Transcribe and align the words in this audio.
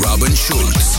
Robin 0.00 0.34
Schulz. 0.34 0.98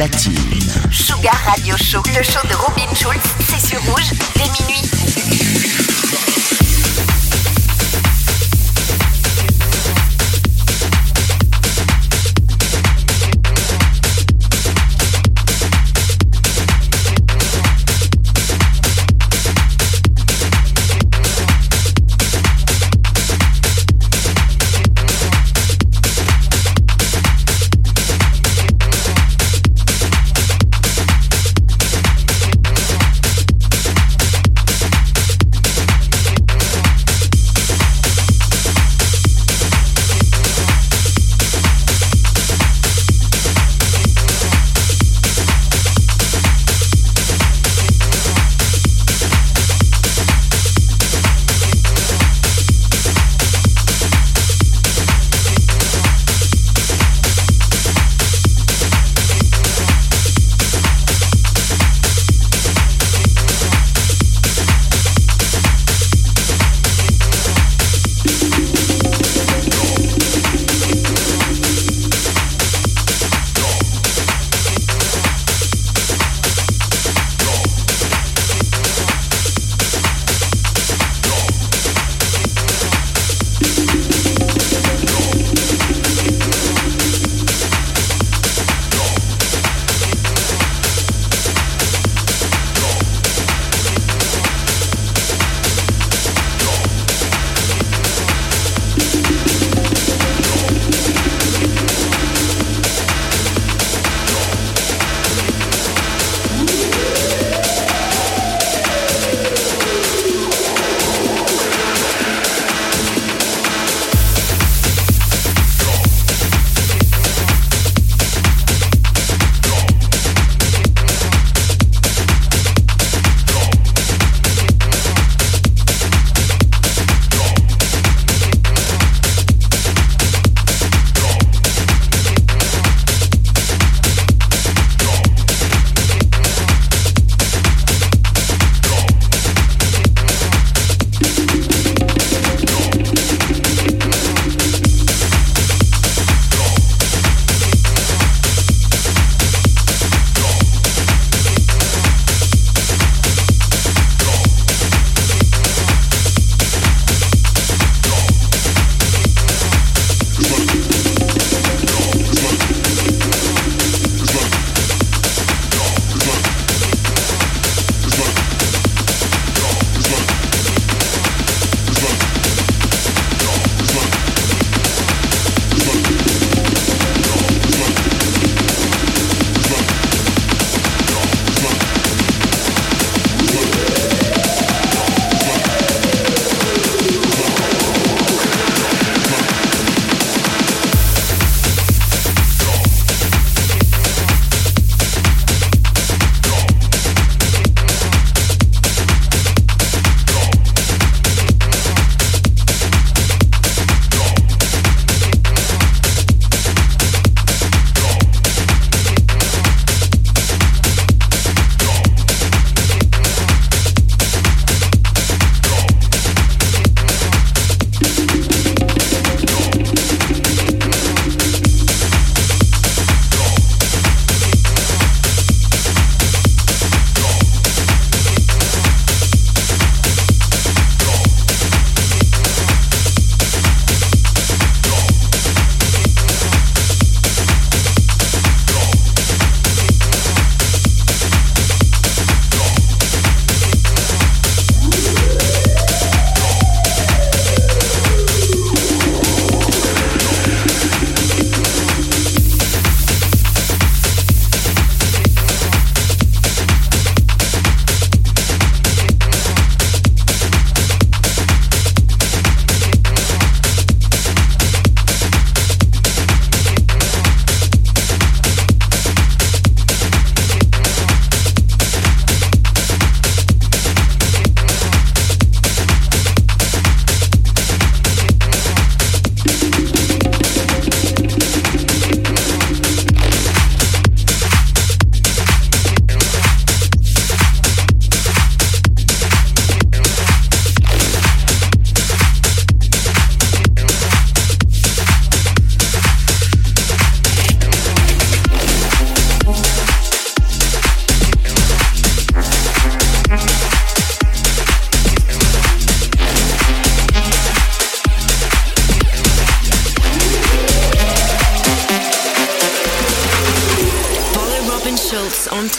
Platine. 0.00 0.34
Sugar 0.90 1.38
Radio 1.44 1.76
Show, 1.76 2.02
le 2.16 2.22
show 2.22 2.40
de 2.48 2.54
Robin 2.54 2.88
Schulz, 2.94 3.20
c'est 3.46 3.60
sur 3.60 3.82
Rouge, 3.82 4.12
dès 4.34 4.44
minuit. 4.44 4.99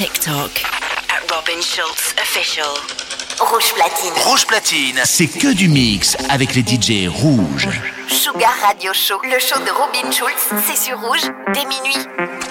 TikTok 0.01 0.63
at 1.09 1.31
Robin 1.31 1.61
Schultz 1.61 2.15
Official. 2.19 2.65
Rouge 3.39 3.71
platine. 3.75 4.13
Rouge 4.25 4.47
platine, 4.47 4.99
c'est 5.05 5.27
que 5.27 5.53
du 5.53 5.67
mix 5.67 6.17
avec 6.27 6.55
les 6.55 6.63
DJ 6.63 7.07
rouges. 7.07 7.69
Sugar 8.07 8.51
Radio 8.63 8.93
Show. 8.93 9.21
Le 9.23 9.37
show 9.37 9.59
de 9.59 9.69
Robin 9.69 10.11
Schulz, 10.11 10.63
c'est 10.65 10.75
sur 10.75 10.99
rouge, 10.99 11.21
dès 11.53 11.65
minuit. 11.65 12.50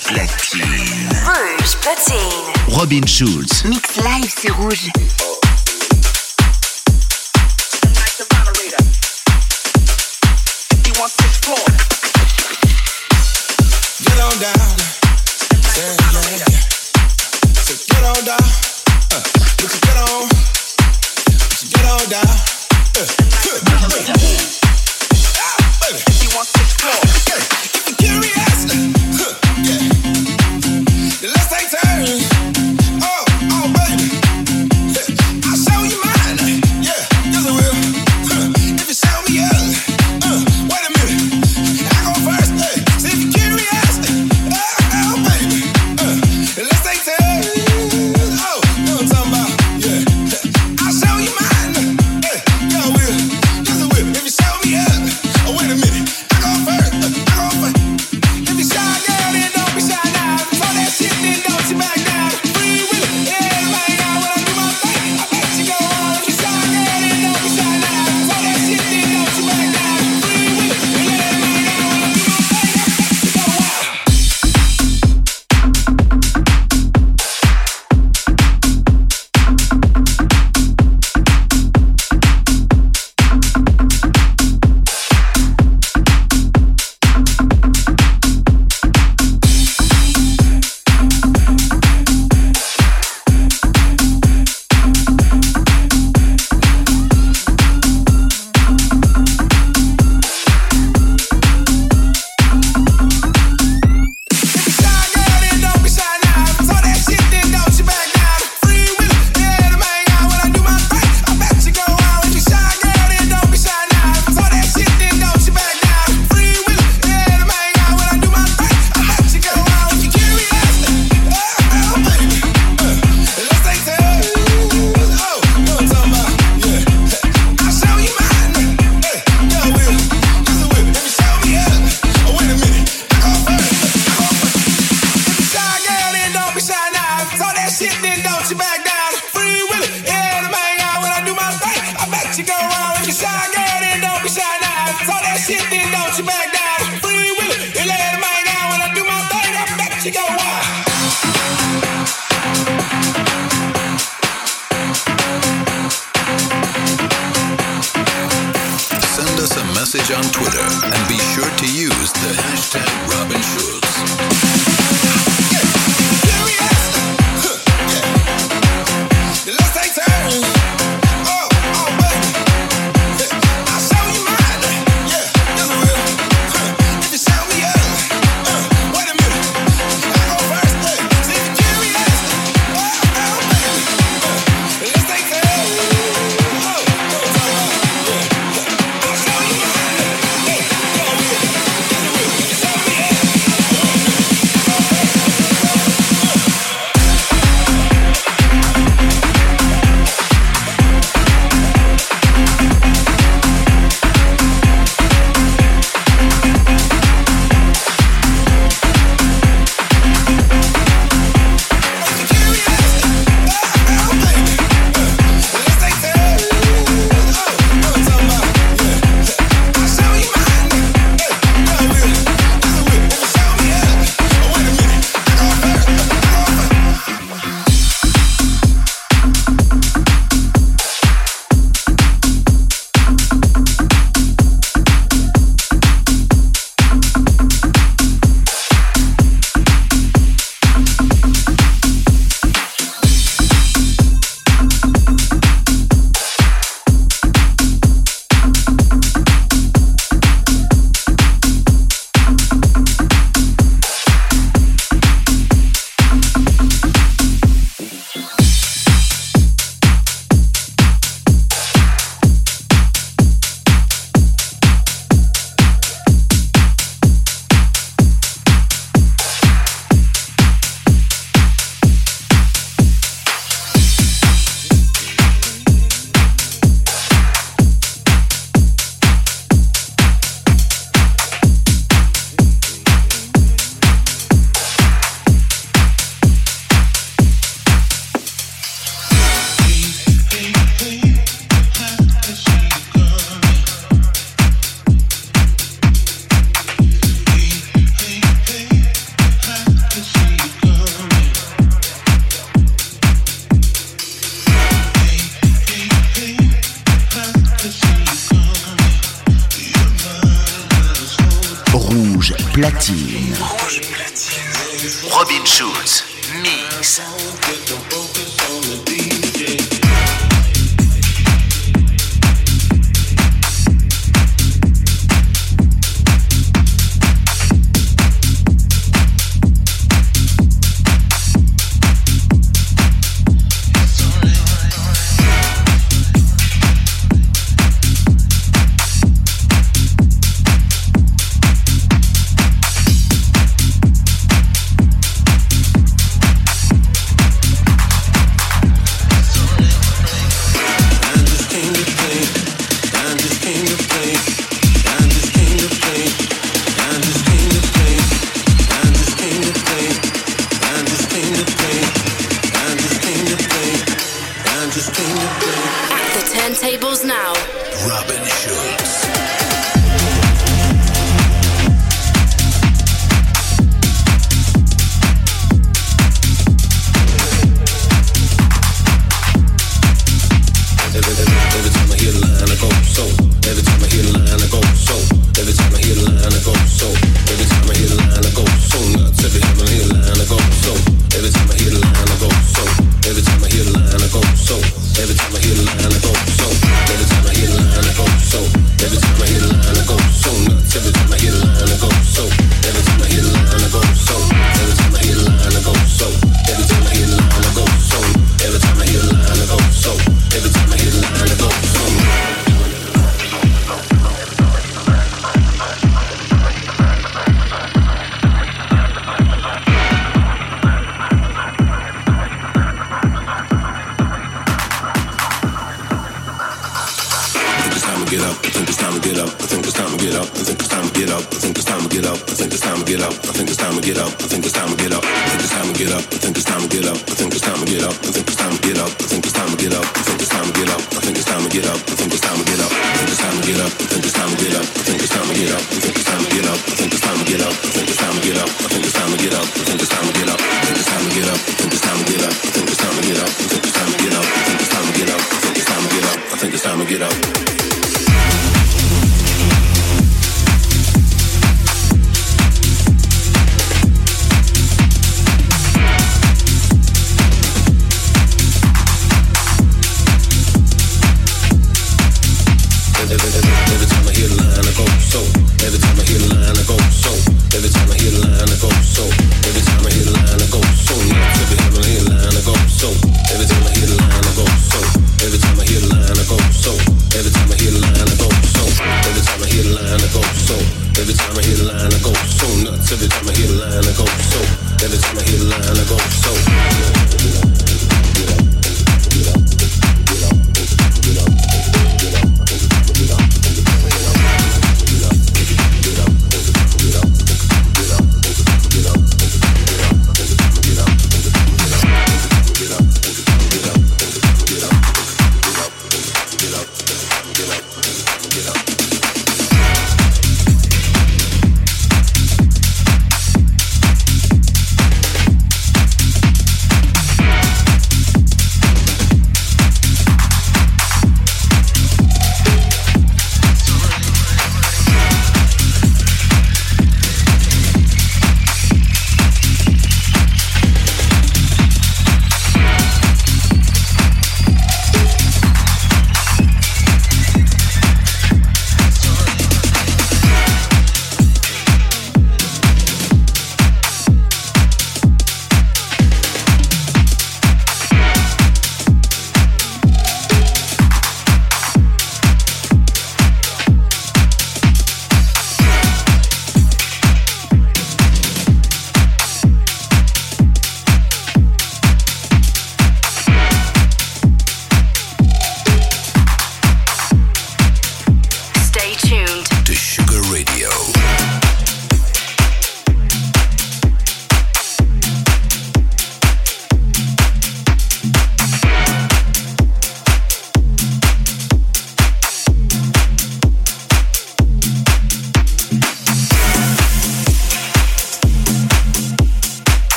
Platine. 0.00 1.08
Rouge 1.24 1.76
platine. 1.80 2.52
Robin 2.68 3.06
Schulz. 3.06 3.64
Mix 3.64 3.96
live 3.96 4.32
sur 4.40 4.56
rouge. 4.56 4.90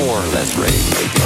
more 0.00 0.16
or 0.16 0.26
less 0.28 0.56
ready. 0.56 1.19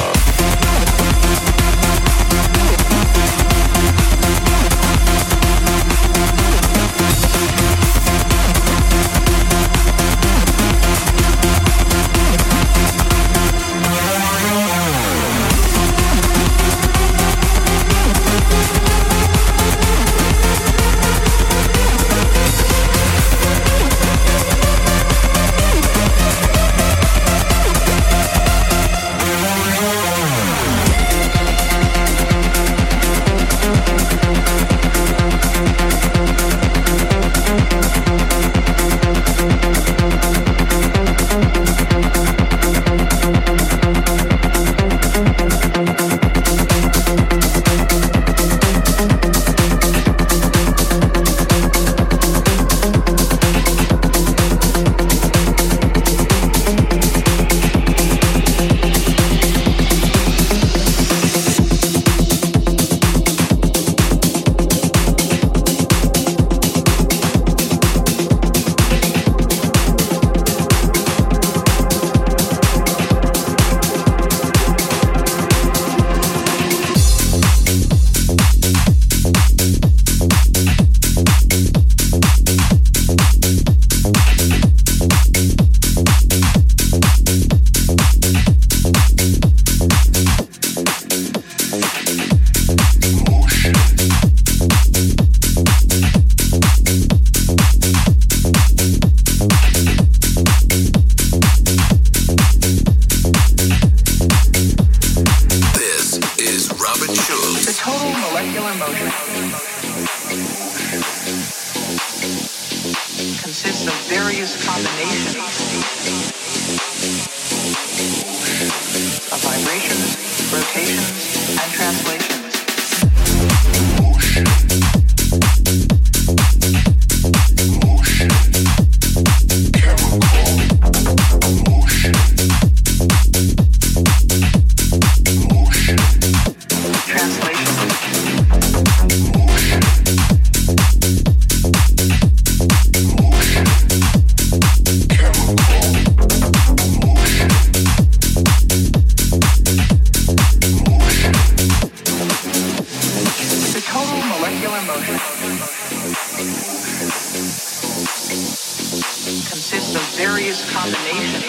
Various 160.54 160.70
combinations 160.70 161.44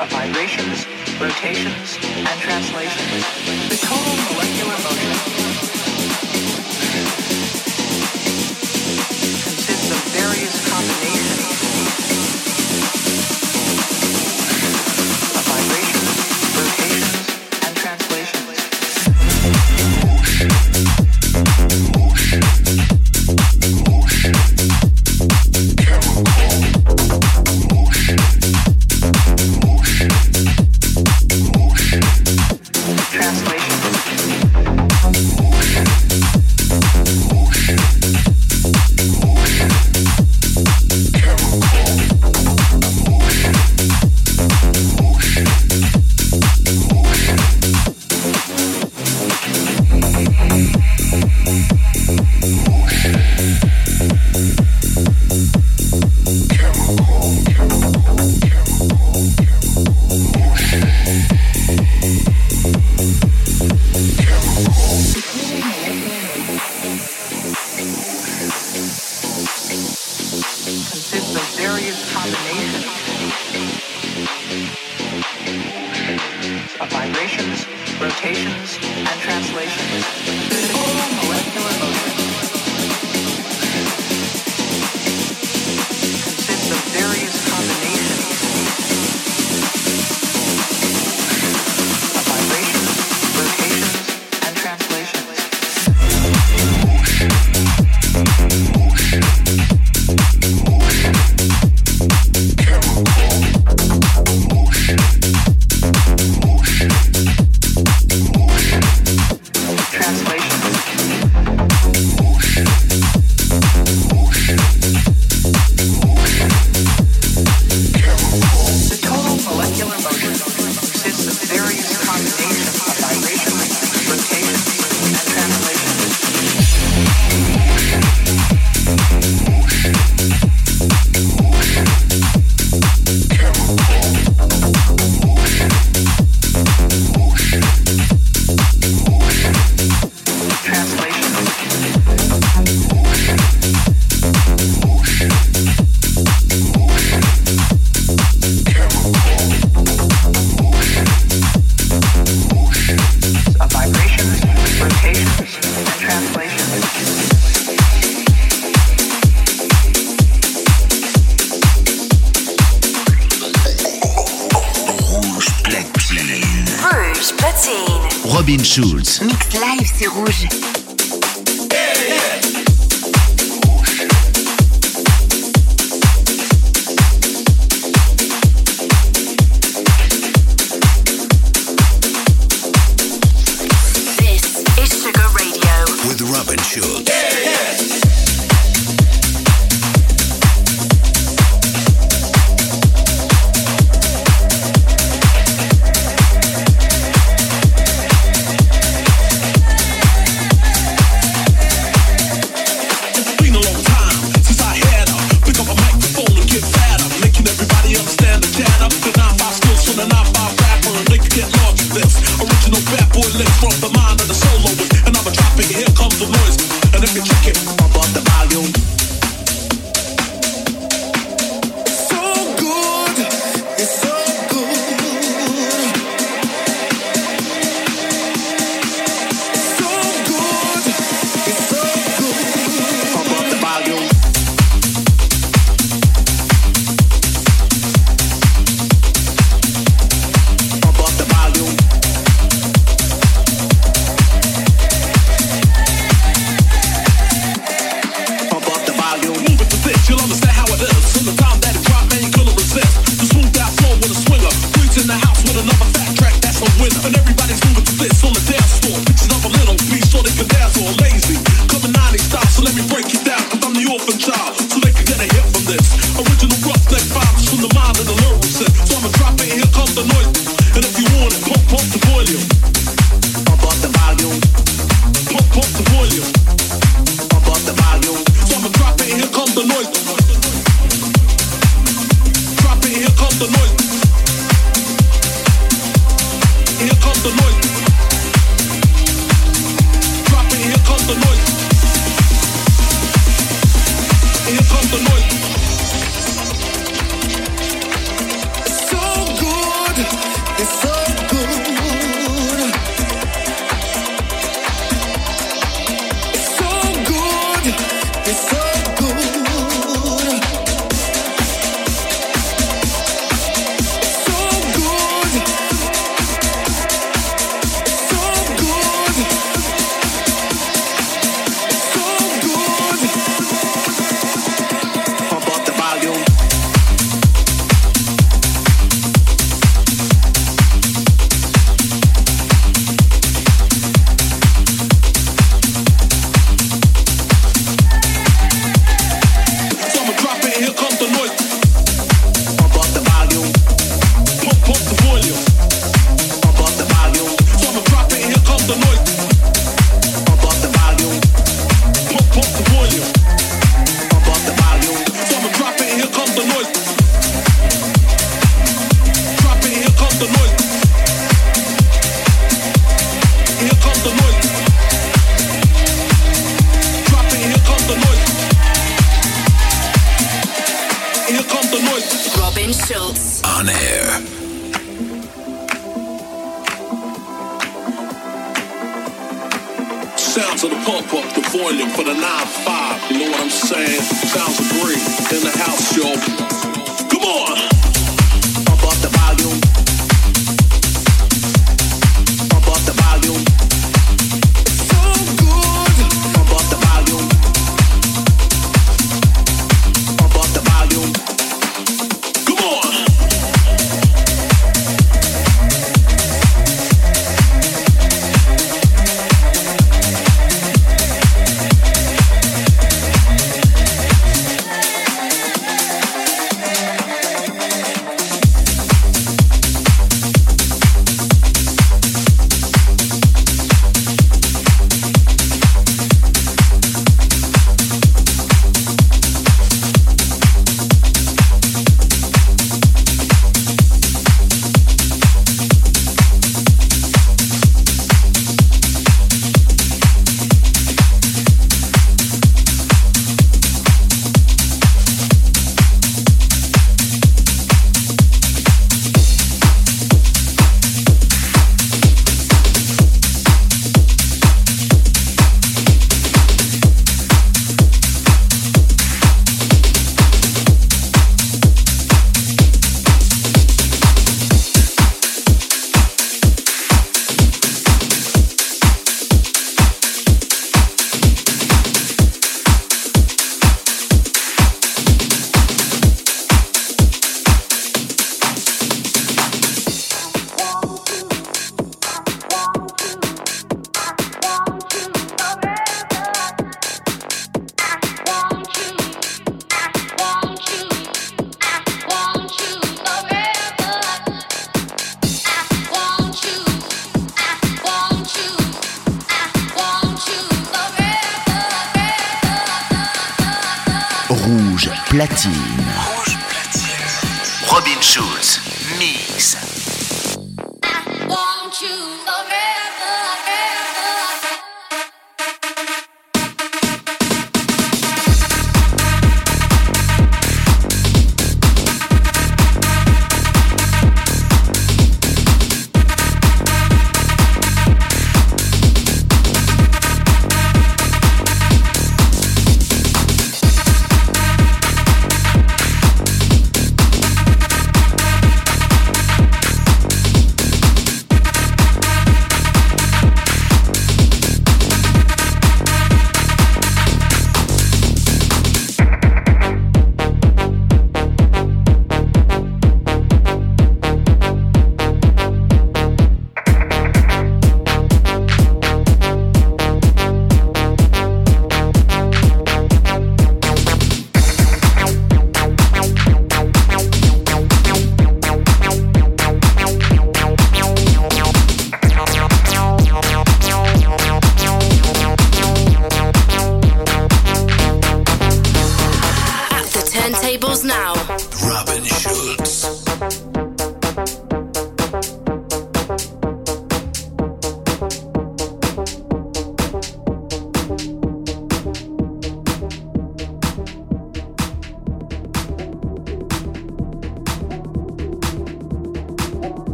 of 0.00 0.10
vibrations, 0.10 0.86
rotations, 1.20 1.98
and 2.02 2.40
translations. 2.40 3.22
The 3.68 3.78
total 3.86 4.14
molecular 4.34 4.74
motion 4.82 5.13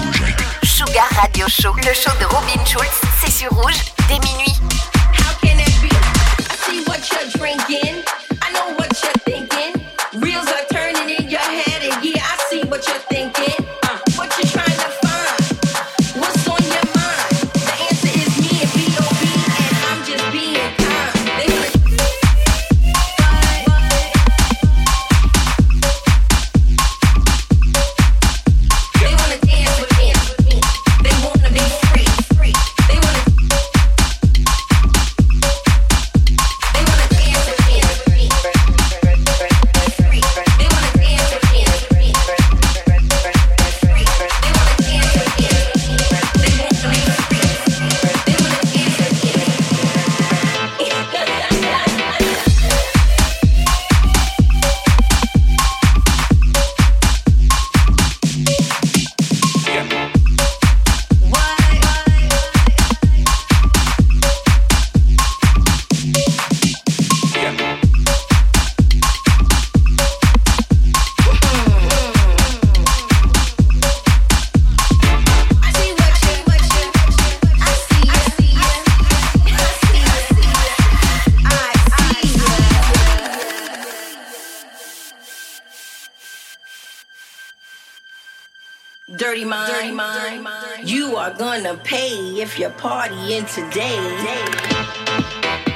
Gonna 91.38 91.76
pay 91.76 92.40
if 92.40 92.58
you're 92.58 92.70
partying 92.70 93.46
today. 93.52 95.73